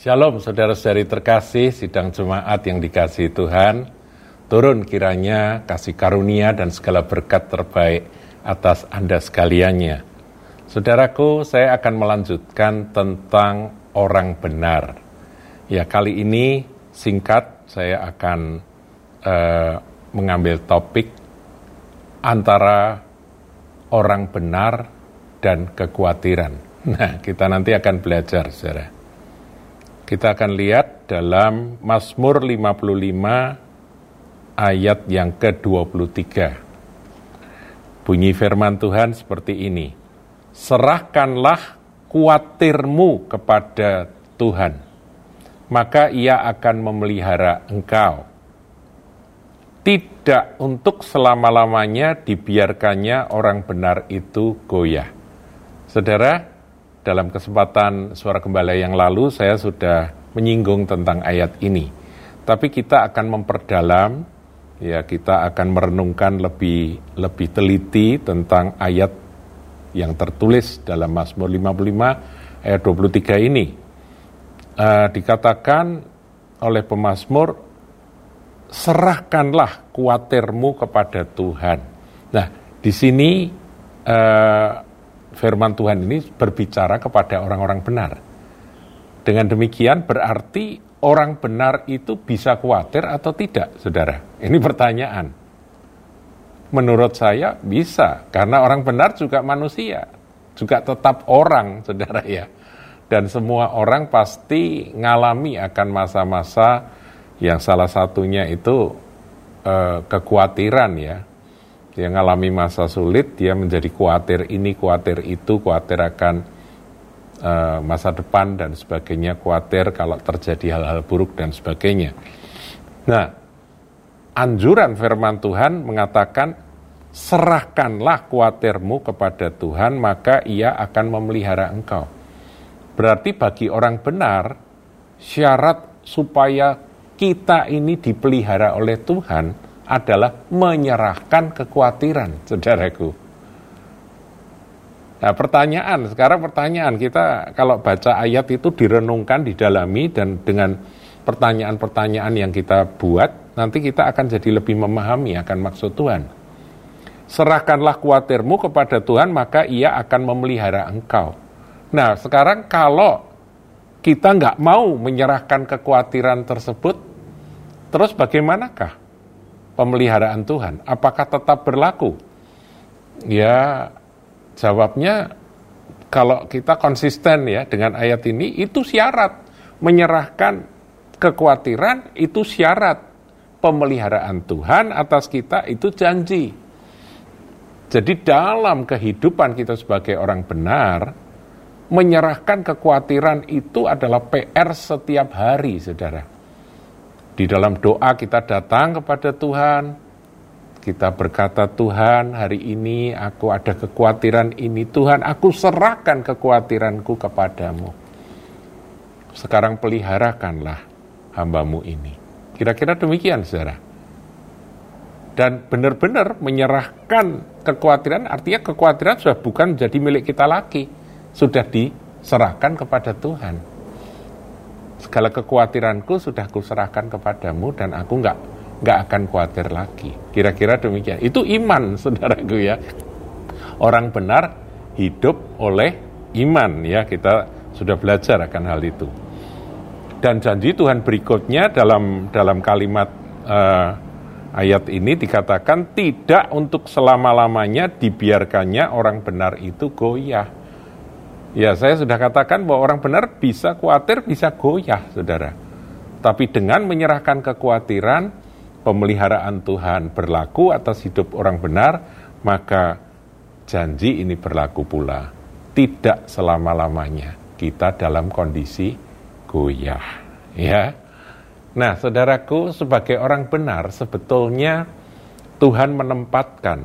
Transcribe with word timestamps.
Shalom 0.00 0.40
saudara-saudari 0.40 1.04
terkasih, 1.04 1.76
sidang 1.76 2.08
jemaat 2.08 2.64
yang 2.64 2.80
dikasih 2.80 3.36
Tuhan. 3.36 3.84
Turun 4.48 4.80
kiranya 4.80 5.68
kasih 5.68 5.92
karunia 5.92 6.56
dan 6.56 6.72
segala 6.72 7.04
berkat 7.04 7.52
terbaik 7.52 8.08
atas 8.40 8.88
Anda 8.88 9.20
sekaliannya. 9.20 10.00
Saudaraku, 10.72 11.44
saya 11.44 11.76
akan 11.76 11.94
melanjutkan 12.00 12.96
tentang 12.96 13.76
orang 13.92 14.40
benar. 14.40 14.96
Ya, 15.68 15.84
kali 15.84 16.24
ini 16.24 16.64
singkat 16.96 17.68
saya 17.68 18.00
akan 18.00 18.56
uh, 19.20 19.84
mengambil 20.16 20.64
topik 20.64 21.12
antara 22.24 23.04
orang 23.92 24.32
benar 24.32 24.88
dan 25.44 25.68
kekhawatiran. 25.76 26.56
Nah, 26.88 27.20
kita 27.20 27.52
nanti 27.52 27.76
akan 27.76 28.00
belajar, 28.00 28.48
saudara. 28.48 28.99
Kita 30.10 30.34
akan 30.34 30.58
lihat 30.58 31.06
dalam 31.06 31.78
Mazmur 31.86 32.42
55 32.42 34.58
ayat 34.58 35.06
yang 35.06 35.30
ke-23. 35.38 36.18
Bunyi 38.02 38.34
firman 38.34 38.74
Tuhan 38.74 39.14
seperti 39.14 39.70
ini. 39.70 39.94
Serahkanlah 40.50 41.78
kuatirmu 42.10 43.30
kepada 43.30 44.10
Tuhan, 44.34 44.82
maka 45.70 46.10
ia 46.10 46.42
akan 46.42 46.90
memelihara 46.90 47.70
engkau. 47.70 48.26
Tidak 49.86 50.58
untuk 50.58 51.06
selama-lamanya 51.06 52.18
dibiarkannya 52.18 53.30
orang 53.30 53.62
benar 53.62 54.10
itu 54.10 54.58
goyah. 54.66 55.06
Saudara, 55.86 56.49
dalam 57.00 57.32
kesempatan 57.32 58.12
suara 58.12 58.44
gembala 58.44 58.76
yang 58.76 58.92
lalu 58.92 59.32
saya 59.32 59.56
sudah 59.56 60.12
menyinggung 60.36 60.84
tentang 60.84 61.24
ayat 61.24 61.56
ini. 61.64 61.88
Tapi 62.44 62.68
kita 62.68 63.08
akan 63.08 63.26
memperdalam 63.40 64.10
ya 64.80 65.04
kita 65.04 65.44
akan 65.52 65.66
merenungkan 65.76 66.40
lebih 66.40 66.96
lebih 67.20 67.48
teliti 67.52 68.16
tentang 68.20 68.80
ayat 68.80 69.12
yang 69.92 70.16
tertulis 70.16 70.80
dalam 70.86 71.12
Mazmur 71.12 71.50
55 71.50 72.64
ayat 72.64 72.80
23 72.80 73.48
ini. 73.48 73.66
Uh, 74.80 75.12
dikatakan 75.12 76.00
oleh 76.64 76.80
pemazmur 76.86 77.52
serahkanlah 78.70 79.92
kuatirmu 79.92 80.78
kepada 80.78 81.26
Tuhan. 81.26 81.78
Nah, 82.32 82.46
di 82.80 82.92
sini 82.94 83.50
uh, 84.06 84.89
firman 85.34 85.74
Tuhan 85.78 86.02
ini 86.06 86.22
berbicara 86.34 86.98
kepada 86.98 87.42
orang-orang 87.42 87.80
benar. 87.82 88.12
Dengan 89.20 89.46
demikian 89.46 90.08
berarti 90.08 90.80
orang 91.04 91.38
benar 91.38 91.84
itu 91.86 92.16
bisa 92.16 92.56
khawatir 92.56 93.04
atau 93.04 93.32
tidak, 93.36 93.76
saudara? 93.80 94.20
Ini 94.40 94.56
pertanyaan. 94.58 95.26
Menurut 96.70 97.18
saya 97.18 97.58
bisa, 97.58 98.30
karena 98.30 98.62
orang 98.62 98.86
benar 98.86 99.18
juga 99.18 99.42
manusia, 99.42 100.06
juga 100.54 100.80
tetap 100.80 101.26
orang, 101.26 101.80
saudara 101.86 102.22
ya. 102.24 102.46
Dan 103.10 103.26
semua 103.26 103.74
orang 103.74 104.06
pasti 104.06 104.94
ngalami 104.94 105.58
akan 105.58 105.88
masa-masa 105.90 106.86
yang 107.42 107.58
salah 107.58 107.90
satunya 107.90 108.46
itu 108.46 108.94
eh, 109.66 109.98
kekhawatiran 110.06 110.92
ya, 110.94 111.16
dia 111.90 112.06
mengalami 112.06 112.54
masa 112.54 112.86
sulit, 112.86 113.34
dia 113.34 113.54
menjadi 113.58 113.90
khawatir 113.90 114.46
ini, 114.46 114.78
khawatir 114.78 115.26
itu, 115.26 115.58
khawatir 115.58 115.98
akan 115.98 116.34
uh, 117.42 117.78
masa 117.82 118.14
depan 118.14 118.54
dan 118.54 118.78
sebagainya, 118.78 119.34
khawatir 119.42 119.90
kalau 119.90 120.14
terjadi 120.22 120.78
hal-hal 120.78 121.02
buruk 121.02 121.34
dan 121.34 121.50
sebagainya. 121.50 122.14
Nah, 123.10 123.26
anjuran 124.38 124.94
firman 124.94 125.42
Tuhan 125.42 125.82
mengatakan, 125.82 126.54
serahkanlah 127.10 128.30
khawatirmu 128.30 129.02
kepada 129.02 129.50
Tuhan, 129.50 129.98
maka 129.98 130.46
ia 130.46 130.78
akan 130.78 131.04
memelihara 131.10 131.74
engkau. 131.74 132.06
Berarti 132.94 133.34
bagi 133.34 133.66
orang 133.66 133.98
benar, 133.98 134.54
syarat 135.18 136.06
supaya 136.06 136.78
kita 137.18 137.66
ini 137.66 137.98
dipelihara 137.98 138.78
oleh 138.78 138.96
Tuhan, 139.02 139.69
adalah 139.90 140.46
menyerahkan 140.54 141.50
kekhawatiran, 141.50 142.46
saudaraku. 142.46 143.10
Nah, 145.20 145.34
pertanyaan, 145.34 146.06
sekarang 146.08 146.38
pertanyaan 146.40 146.94
kita 146.96 147.52
kalau 147.58 147.82
baca 147.82 148.22
ayat 148.22 148.46
itu 148.54 148.70
direnungkan, 148.70 149.42
didalami, 149.42 150.08
dan 150.08 150.40
dengan 150.46 150.78
pertanyaan-pertanyaan 151.26 152.32
yang 152.38 152.54
kita 152.54 152.86
buat, 152.96 153.58
nanti 153.58 153.82
kita 153.82 154.08
akan 154.14 154.30
jadi 154.30 154.62
lebih 154.62 154.78
memahami 154.78 155.36
akan 155.42 155.58
maksud 155.60 155.92
Tuhan. 155.98 156.22
Serahkanlah 157.28 158.00
khawatirmu 158.00 158.70
kepada 158.70 159.02
Tuhan, 159.02 159.34
maka 159.34 159.66
ia 159.66 159.92
akan 159.98 160.20
memelihara 160.24 160.88
engkau. 160.88 161.36
Nah, 161.90 162.14
sekarang 162.16 162.70
kalau 162.70 163.26
kita 164.00 164.32
nggak 164.38 164.56
mau 164.56 164.96
menyerahkan 164.96 165.68
kekhawatiran 165.68 166.48
tersebut, 166.48 166.96
terus 167.92 168.16
bagaimanakah? 168.16 169.09
Pemeliharaan 169.80 170.44
Tuhan? 170.44 170.84
Apakah 170.84 171.24
tetap 171.24 171.64
berlaku? 171.64 172.20
Ya, 173.24 173.88
jawabnya 174.60 175.32
kalau 176.12 176.44
kita 176.44 176.76
konsisten 176.76 177.48
ya 177.48 177.64
dengan 177.64 177.96
ayat 177.96 178.20
ini 178.28 178.60
itu 178.60 178.84
syarat 178.84 179.40
menyerahkan 179.80 180.68
kekhawatiran 181.16 182.12
itu 182.12 182.44
syarat 182.44 183.08
pemeliharaan 183.64 184.44
Tuhan 184.44 184.92
atas 184.92 185.32
kita 185.32 185.64
itu 185.64 185.88
janji. 185.96 186.52
Jadi 187.90 188.12
dalam 188.22 188.86
kehidupan 188.86 189.56
kita 189.58 189.74
sebagai 189.74 190.14
orang 190.14 190.46
benar, 190.46 191.10
menyerahkan 191.90 192.62
kekhawatiran 192.62 193.50
itu 193.50 193.90
adalah 193.90 194.22
PR 194.30 194.70
setiap 194.70 195.34
hari, 195.34 195.82
saudara. 195.82 196.22
Di 197.34 197.46
dalam 197.46 197.78
doa 197.78 198.10
kita 198.18 198.42
datang 198.42 199.00
kepada 199.00 199.30
Tuhan, 199.32 199.96
kita 200.80 201.12
berkata 201.12 201.68
Tuhan 201.68 202.32
hari 202.32 202.58
ini 202.72 203.12
aku 203.12 203.52
ada 203.52 203.76
kekhawatiran 203.76 204.56
ini 204.56 204.88
Tuhan 204.88 205.20
aku 205.20 205.52
serahkan 205.52 206.24
kekhawatiranku 206.24 207.20
kepadamu. 207.20 207.92
Sekarang 209.36 209.78
peliharakanlah 209.78 210.80
hambamu 211.38 211.86
ini. 211.86 212.16
Kira-kira 212.56 212.98
demikian 212.98 213.46
saudara. 213.46 213.78
Dan 215.30 215.64
benar-benar 215.70 216.42
menyerahkan 216.42 217.60
kekhawatiran 217.62 218.26
artinya 218.26 218.60
kekhawatiran 218.60 219.16
sudah 219.22 219.38
bukan 219.38 219.78
menjadi 219.78 219.96
milik 220.02 220.28
kita 220.28 220.44
lagi. 220.44 220.90
Sudah 221.30 221.62
diserahkan 221.62 222.74
kepada 222.74 223.14
Tuhan 223.14 223.69
segala 225.00 225.32
kekhawatiranku 225.32 226.20
sudah 226.20 226.46
kuserahkan 226.52 227.08
kepadamu 227.08 227.72
dan 227.72 227.96
aku 227.96 228.20
nggak 228.20 228.36
nggak 228.80 228.98
akan 229.08 229.22
khawatir 229.28 229.66
lagi. 229.72 230.10
Kira-kira 230.32 230.80
demikian. 230.80 231.20
Itu 231.20 231.44
iman, 231.44 231.94
saudaraku 232.00 232.56
ya. 232.60 232.76
Orang 233.80 234.12
benar 234.12 234.56
hidup 234.96 235.60
oleh 235.60 235.96
iman 236.36 236.84
ya. 236.84 237.04
Kita 237.08 237.48
sudah 237.76 237.96
belajar 237.96 238.44
akan 238.44 238.64
hal 238.68 238.80
itu. 238.84 239.08
Dan 240.20 240.36
janji 240.44 240.76
Tuhan 240.76 241.00
berikutnya 241.00 241.72
dalam 241.72 242.28
dalam 242.28 242.60
kalimat 242.60 243.08
uh, 243.48 243.96
ayat 244.52 244.84
ini 244.92 245.16
dikatakan 245.16 245.96
tidak 245.96 246.52
untuk 246.52 246.92
selama-lamanya 246.92 247.88
dibiarkannya 247.88 248.92
orang 248.92 249.24
benar 249.24 249.56
itu 249.56 249.88
goyah. 249.96 250.59
Ya, 251.50 251.74
saya 251.74 251.98
sudah 251.98 252.14
katakan 252.14 252.62
bahwa 252.62 252.86
orang 252.86 253.02
benar 253.02 253.42
bisa 253.42 253.74
khawatir, 253.74 254.22
bisa 254.22 254.54
goyah, 254.54 255.10
saudara. 255.10 255.50
Tapi 256.22 256.46
dengan 256.46 256.86
menyerahkan 256.86 257.42
kekhawatiran, 257.42 258.30
pemeliharaan 258.86 259.58
Tuhan 259.66 260.14
berlaku 260.14 260.70
atas 260.70 261.02
hidup 261.02 261.34
orang 261.34 261.58
benar, 261.58 261.92
maka 262.46 263.02
janji 263.66 264.22
ini 264.22 264.38
berlaku 264.38 264.86
pula. 264.86 265.34
Tidak 265.74 266.30
selama-lamanya 266.30 267.58
kita 267.58 267.98
dalam 267.98 268.30
kondisi 268.30 268.94
goyah. 269.50 270.06
Ya. 270.54 270.94
Nah, 271.74 271.98
saudaraku, 271.98 272.70
sebagai 272.70 273.18
orang 273.18 273.50
benar, 273.50 273.90
sebetulnya 273.90 274.86
Tuhan 275.58 275.98
menempatkan 275.98 276.78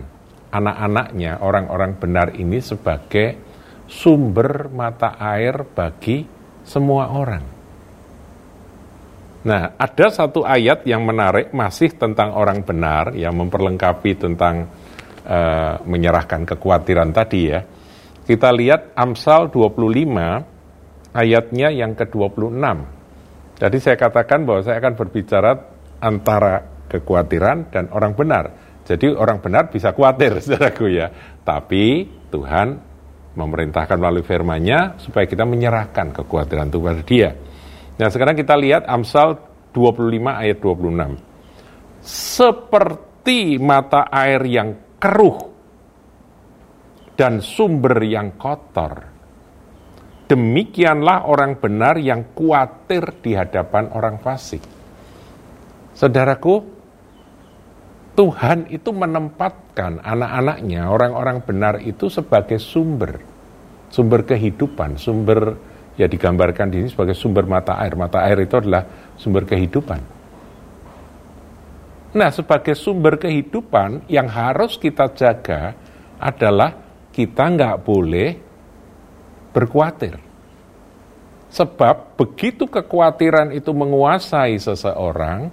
anak-anaknya, 0.50 1.42
orang-orang 1.42 1.98
benar 2.02 2.34
ini 2.34 2.62
sebagai 2.62 3.44
sumber 3.86 4.70
mata 4.74 5.18
air 5.18 5.66
bagi 5.66 6.26
semua 6.66 7.14
orang. 7.14 7.46
Nah, 9.46 9.78
ada 9.78 10.10
satu 10.10 10.42
ayat 10.42 10.90
yang 10.90 11.06
menarik 11.06 11.54
masih 11.54 11.94
tentang 11.94 12.34
orang 12.34 12.66
benar 12.66 13.14
yang 13.14 13.38
memperlengkapi 13.38 14.18
tentang 14.18 14.66
uh, 15.22 15.78
menyerahkan 15.86 16.50
kekhawatiran 16.50 17.14
tadi 17.14 17.54
ya. 17.54 17.62
Kita 18.26 18.50
lihat 18.50 18.98
Amsal 18.98 19.54
25 19.54 21.14
ayatnya 21.14 21.70
yang 21.70 21.94
ke-26. 21.94 22.66
Jadi 23.62 23.78
saya 23.78 23.98
katakan 24.02 24.50
bahwa 24.50 24.66
saya 24.66 24.81
akan 24.81 24.94
berbicara 24.98 25.52
antara 26.02 26.66
kekhawatiran 26.90 27.70
dan 27.70 27.94
orang 27.94 28.18
benar. 28.18 28.50
Jadi 28.81 29.14
orang 29.14 29.46
benar 29.46 29.70
bisa 29.70 29.94
khawatir, 29.94 30.38
saudaraku 30.42 30.90
ya. 30.90 31.14
Tapi 31.46 32.10
Tuhan 32.34 32.94
memerintahkan 33.36 34.00
melalui 34.00 34.24
firman-Nya 34.24 35.00
supaya 35.00 35.28
kita 35.28 35.44
menyerahkan 35.44 36.16
kekhawatiran 36.16 36.72
itu 36.72 36.78
kepada 36.80 37.04
Dia. 37.04 37.30
Nah, 37.96 38.08
sekarang 38.12 38.36
kita 38.36 38.56
lihat 38.60 38.84
Amsal 38.88 39.40
25 39.72 40.32
ayat 40.32 40.58
26. 40.60 41.20
Seperti 42.04 43.60
mata 43.60 44.08
air 44.12 44.42
yang 44.48 45.00
keruh 45.00 45.40
dan 47.16 47.40
sumber 47.40 48.04
yang 48.04 48.36
kotor, 48.36 49.08
demikianlah 50.28 51.28
orang 51.28 51.60
benar 51.60 51.96
yang 52.00 52.36
khawatir 52.36 53.20
di 53.24 53.31
hadapan 53.36 53.92
orang 53.96 54.20
fasik. 54.20 54.64
Saudaraku, 55.96 56.75
Tuhan 58.16 58.72
itu 58.72 58.96
menempatkan 58.96 60.00
anak-anaknya, 60.00 60.88
orang-orang 60.88 61.44
benar 61.44 61.84
itu 61.84 62.08
sebagai 62.08 62.64
sumber, 62.64 63.20
sumber 63.92 64.24
kehidupan, 64.24 64.96
sumber 64.96 65.60
ya 66.00 66.08
digambarkan 66.08 66.72
di 66.72 66.84
sini 66.84 66.90
sebagai 66.92 67.16
sumber 67.16 67.44
mata 67.44 67.76
air. 67.80 68.00
Mata 68.00 68.24
air 68.24 68.40
itu 68.40 68.56
adalah 68.56 68.88
sumber 69.20 69.44
kehidupan. 69.44 70.00
Nah, 72.16 72.32
sebagai 72.32 72.80
sumber 72.80 73.20
kehidupan 73.20 74.08
yang 74.08 74.32
harus 74.32 74.80
kita 74.80 75.12
jaga 75.12 75.76
adalah 76.16 76.72
kita 77.12 77.44
nggak 77.52 77.84
boleh 77.84 78.30
berkhawatir. 79.52 80.16
Sebab 81.52 82.16
begitu 82.20 82.68
kekhawatiran 82.68 83.52
itu 83.52 83.72
menguasai 83.72 84.56
seseorang, 84.60 85.52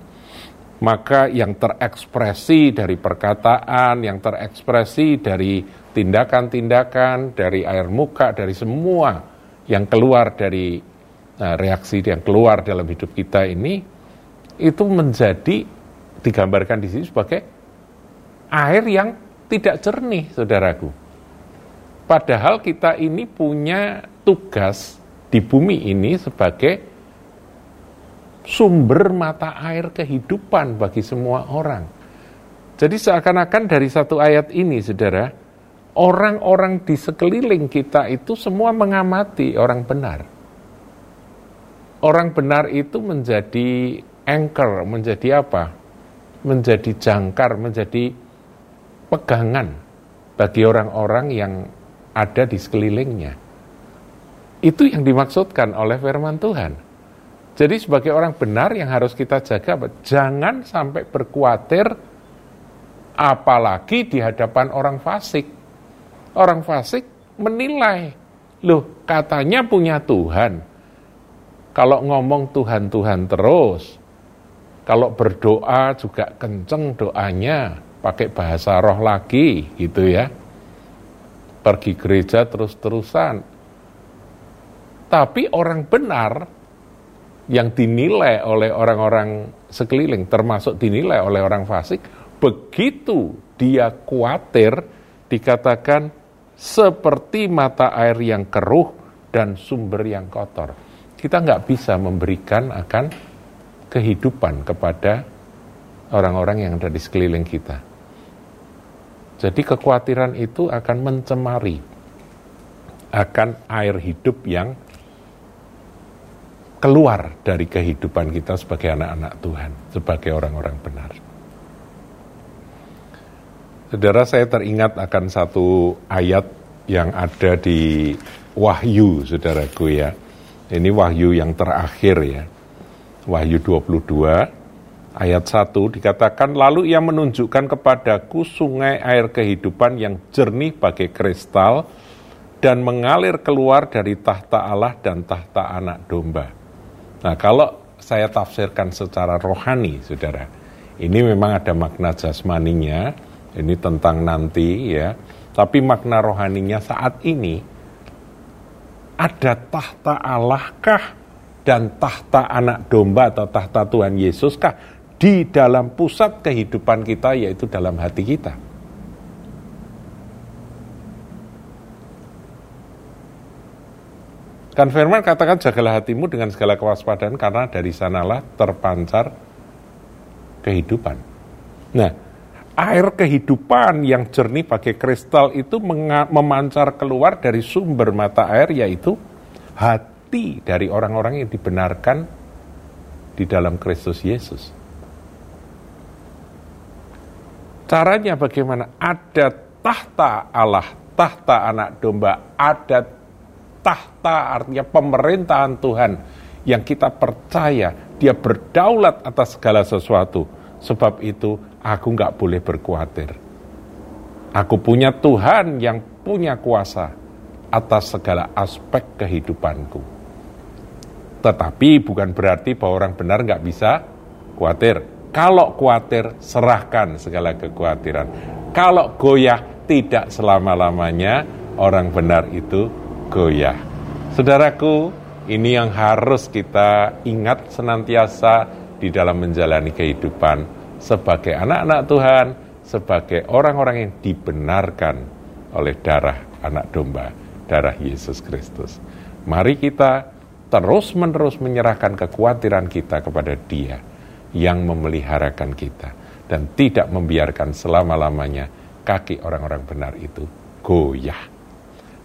maka 0.82 1.30
yang 1.30 1.54
terekspresi 1.54 2.74
dari 2.74 2.98
perkataan, 2.98 4.02
yang 4.02 4.18
terekspresi 4.18 5.22
dari 5.22 5.62
tindakan-tindakan, 5.94 7.38
dari 7.38 7.62
air 7.62 7.86
muka, 7.86 8.34
dari 8.34 8.50
semua 8.50 9.22
yang 9.70 9.86
keluar 9.86 10.34
dari 10.34 10.82
uh, 11.38 11.54
reaksi 11.54 12.02
yang 12.02 12.26
keluar 12.26 12.66
dalam 12.66 12.82
hidup 12.82 13.14
kita 13.14 13.46
ini 13.46 13.78
itu 14.58 14.84
menjadi 14.90 15.62
digambarkan 16.18 16.82
di 16.82 16.88
sini 16.90 17.04
sebagai 17.06 17.40
air 18.50 18.82
yang 18.90 19.14
tidak 19.46 19.78
jernih, 19.86 20.34
saudaraku. 20.34 20.90
Padahal 22.10 22.58
kita 22.58 22.98
ini 22.98 23.22
punya 23.30 24.02
tugas 24.26 24.98
di 25.30 25.38
bumi 25.38 25.94
ini 25.94 26.18
sebagai 26.18 26.91
sumber 28.42 29.14
mata 29.14 29.58
air 29.62 29.94
kehidupan 29.94 30.78
bagi 30.78 31.02
semua 31.02 31.46
orang. 31.50 31.86
Jadi 32.78 32.96
seakan-akan 32.98 33.70
dari 33.70 33.86
satu 33.86 34.18
ayat 34.18 34.50
ini, 34.50 34.82
saudara, 34.82 35.30
orang-orang 35.94 36.82
di 36.82 36.98
sekeliling 36.98 37.70
kita 37.70 38.10
itu 38.10 38.34
semua 38.34 38.74
mengamati 38.74 39.54
orang 39.54 39.86
benar. 39.86 40.20
Orang 42.02 42.34
benar 42.34 42.66
itu 42.66 42.98
menjadi 42.98 44.02
anchor, 44.26 44.82
menjadi 44.82 45.46
apa? 45.46 45.70
Menjadi 46.42 46.98
jangkar, 46.98 47.54
menjadi 47.54 48.10
pegangan 49.06 49.78
bagi 50.34 50.66
orang-orang 50.66 51.26
yang 51.30 51.52
ada 52.10 52.42
di 52.42 52.58
sekelilingnya. 52.58 53.38
Itu 54.58 54.90
yang 54.90 55.06
dimaksudkan 55.06 55.70
oleh 55.78 56.02
firman 56.02 56.42
Tuhan. 56.42 56.91
Jadi 57.52 57.76
sebagai 57.76 58.12
orang 58.16 58.32
benar 58.32 58.72
yang 58.72 58.88
harus 58.88 59.12
kita 59.12 59.44
jaga, 59.44 59.76
jangan 60.00 60.64
sampai 60.64 61.04
berkuatir 61.04 61.84
apalagi 63.12 64.08
di 64.08 64.18
hadapan 64.24 64.72
orang 64.72 64.96
fasik 64.96 65.44
Orang 66.32 66.64
fasik 66.64 67.04
menilai, 67.36 68.08
loh 68.64 69.04
katanya 69.04 69.60
punya 69.68 70.00
Tuhan. 70.00 70.64
Kalau 71.76 72.00
ngomong 72.00 72.48
Tuhan-Tuhan 72.56 73.28
terus, 73.28 74.00
kalau 74.88 75.12
berdoa 75.12 75.92
juga 76.00 76.32
kenceng 76.40 76.96
doanya, 76.96 77.76
pakai 78.00 78.32
bahasa 78.32 78.80
roh 78.80 78.96
lagi 78.96 79.68
gitu 79.76 80.08
ya. 80.08 80.32
Pergi 81.60 81.92
gereja 82.00 82.48
terus-terusan. 82.48 83.44
Tapi 85.12 85.52
orang 85.52 85.84
benar 85.84 86.48
yang 87.52 87.76
dinilai 87.76 88.40
oleh 88.40 88.72
orang-orang 88.72 89.52
sekeliling, 89.68 90.24
termasuk 90.24 90.80
dinilai 90.80 91.20
oleh 91.20 91.44
orang 91.44 91.68
fasik, 91.68 92.00
begitu 92.40 93.36
dia 93.60 93.92
khawatir, 93.92 94.72
dikatakan 95.28 96.08
seperti 96.56 97.52
mata 97.52 97.92
air 97.92 98.16
yang 98.24 98.48
keruh 98.48 98.96
dan 99.28 99.60
sumber 99.60 100.00
yang 100.08 100.32
kotor. 100.32 100.72
Kita 101.12 101.44
nggak 101.44 101.68
bisa 101.68 102.00
memberikan 102.00 102.72
akan 102.72 103.12
kehidupan 103.92 104.64
kepada 104.64 105.20
orang-orang 106.16 106.64
yang 106.64 106.72
ada 106.80 106.88
di 106.88 106.98
sekeliling 106.98 107.44
kita. 107.44 107.76
Jadi 109.36 109.60
kekhawatiran 109.60 110.32
itu 110.40 110.72
akan 110.72 110.96
mencemari 111.04 111.76
akan 113.12 113.68
air 113.68 114.00
hidup 114.00 114.40
yang 114.48 114.72
keluar 116.82 117.38
dari 117.46 117.70
kehidupan 117.70 118.34
kita 118.34 118.58
sebagai 118.58 118.90
anak-anak 118.98 119.38
Tuhan, 119.38 119.70
sebagai 119.94 120.30
orang-orang 120.34 120.76
benar. 120.82 121.10
Saudara 123.94 124.26
saya 124.26 124.50
teringat 124.50 124.98
akan 124.98 125.24
satu 125.30 125.94
ayat 126.10 126.42
yang 126.90 127.14
ada 127.14 127.54
di 127.54 128.10
Wahyu, 128.58 129.22
saudaraku 129.22 129.94
ya. 129.94 130.10
Ini 130.72 130.90
Wahyu 130.90 131.38
yang 131.38 131.54
terakhir 131.54 132.16
ya. 132.26 132.44
Wahyu 133.30 133.62
22 133.62 135.14
ayat 135.14 135.44
1 135.44 135.70
dikatakan 135.70 136.56
lalu 136.56 136.90
ia 136.90 136.98
menunjukkan 136.98 137.78
kepadaku 137.78 138.42
sungai 138.42 138.98
air 138.98 139.30
kehidupan 139.30 140.00
yang 140.00 140.18
jernih 140.34 140.74
bagai 140.74 141.14
kristal 141.14 141.86
dan 142.58 142.82
mengalir 142.82 143.38
keluar 143.38 143.86
dari 143.86 144.18
tahta 144.18 144.66
Allah 144.66 144.98
dan 144.98 145.22
tahta 145.22 145.78
anak 145.78 146.10
domba. 146.10 146.61
Nah, 147.22 147.34
kalau 147.38 147.78
saya 148.02 148.26
tafsirkan 148.26 148.90
secara 148.90 149.38
rohani, 149.38 150.02
Saudara, 150.02 150.50
ini 150.98 151.22
memang 151.22 151.54
ada 151.54 151.70
makna 151.70 152.10
jasmaninya, 152.10 153.14
ini 153.54 153.74
tentang 153.78 154.26
nanti 154.26 154.90
ya. 154.90 155.14
Tapi 155.52 155.78
makna 155.84 156.18
rohaninya 156.18 156.82
saat 156.82 157.22
ini 157.22 157.62
ada 159.14 159.52
tahta 159.54 160.18
Allah 160.18 160.72
kah 160.80 161.14
dan 161.62 161.94
tahta 162.00 162.48
anak 162.50 162.90
domba 162.90 163.30
atau 163.30 163.46
tahta 163.46 163.86
Tuhan 163.86 164.18
Yesus 164.18 164.58
kah 164.58 164.74
di 165.20 165.46
dalam 165.46 165.94
pusat 165.94 166.42
kehidupan 166.42 167.06
kita 167.06 167.38
yaitu 167.38 167.70
dalam 167.70 167.94
hati 168.00 168.26
kita. 168.26 168.71
Kan 174.72 174.88
firman 174.88 175.20
katakan 175.20 175.60
jagalah 175.60 176.00
hatimu 176.00 176.32
dengan 176.32 176.48
segala 176.48 176.80
kewaspadaan 176.80 177.36
karena 177.36 177.68
dari 177.68 177.92
sanalah 177.92 178.40
terpancar 178.56 179.28
kehidupan. 180.64 181.16
Nah, 181.92 182.10
air 182.72 183.06
kehidupan 183.12 184.00
yang 184.08 184.32
jernih 184.32 184.64
bagai 184.64 184.96
kristal 184.96 185.52
itu 185.52 185.76
memancar 186.32 186.96
keluar 186.96 187.36
dari 187.36 187.60
sumber 187.60 188.16
mata 188.16 188.48
air 188.48 188.72
yaitu 188.72 189.12
hati 189.76 190.64
dari 190.64 190.88
orang-orang 190.88 191.44
yang 191.44 191.48
dibenarkan 191.52 192.24
di 193.36 193.44
dalam 193.44 193.76
Kristus 193.76 194.24
Yesus. 194.24 194.72
Caranya 197.84 198.40
bagaimana? 198.40 198.96
Ada 198.96 199.52
tahta 199.84 200.48
Allah, 200.48 200.96
tahta 201.12 201.68
anak 201.68 202.00
domba, 202.00 202.56
ada 202.56 203.04
tahta 203.82 204.56
artinya 204.56 204.86
pemerintahan 204.86 205.76
Tuhan 205.82 206.12
yang 206.62 206.86
kita 206.86 207.10
percaya 207.10 208.14
dia 208.16 208.32
berdaulat 208.32 209.26
atas 209.26 209.58
segala 209.58 209.82
sesuatu. 209.82 210.46
Sebab 210.82 211.22
itu 211.22 211.58
aku 211.82 212.06
nggak 212.10 212.34
boleh 212.38 212.58
berkhawatir. 212.58 213.30
Aku 214.54 214.82
punya 214.82 215.14
Tuhan 215.14 215.78
yang 215.78 216.02
punya 216.22 216.58
kuasa 216.58 217.14
atas 217.70 218.14
segala 218.14 218.50
aspek 218.54 219.18
kehidupanku. 219.18 220.02
Tetapi 221.42 221.90
bukan 222.02 222.30
berarti 222.34 222.78
bahwa 222.78 222.94
orang 223.02 223.12
benar 223.18 223.42
nggak 223.42 223.62
bisa 223.62 224.02
khawatir. 224.58 225.02
Kalau 225.32 225.72
khawatir, 225.74 226.36
serahkan 226.38 227.16
segala 227.16 227.56
kekhawatiran. 227.56 228.26
Kalau 228.76 229.16
goyah, 229.16 229.72
tidak 229.88 230.30
selama-lamanya 230.30 231.42
orang 231.80 232.12
benar 232.12 232.46
itu 232.52 233.01
goyah. 233.32 233.76
Saudaraku, 234.36 235.24
Ini 235.42 235.74
yang 235.74 235.90
harus 235.90 236.46
kita 236.46 237.18
ingat 237.26 237.74
senantiasa 237.74 238.62
di 239.02 239.10
dalam 239.10 239.42
menjalani 239.42 239.90
kehidupan 239.90 240.58
sebagai 241.02 241.50
anak-anak 241.58 242.00
Tuhan, 242.06 242.46
sebagai 242.86 243.40
orang-orang 243.50 243.96
yang 244.06 244.12
dibenarkan 244.22 245.16
oleh 245.74 245.98
darah 245.98 246.62
anak 246.62 246.94
domba, 246.94 247.34
darah 247.66 247.98
Yesus 247.98 248.38
Kristus. 248.38 249.02
Mari 249.42 249.82
kita 249.82 250.30
terus-menerus 250.70 251.58
menyerahkan 251.58 252.14
kekhawatiran 252.14 252.86
kita 252.86 253.18
kepada 253.18 253.58
Dia 253.66 253.98
yang 254.54 254.86
memeliharakan 254.86 255.74
kita 255.74 256.14
dan 256.46 256.70
tidak 256.78 257.10
membiarkan 257.10 257.74
selama-lamanya 257.74 258.70
kaki 259.02 259.42
orang-orang 259.42 259.82
benar 259.82 260.14
itu 260.14 260.46
goyah. 260.86 261.51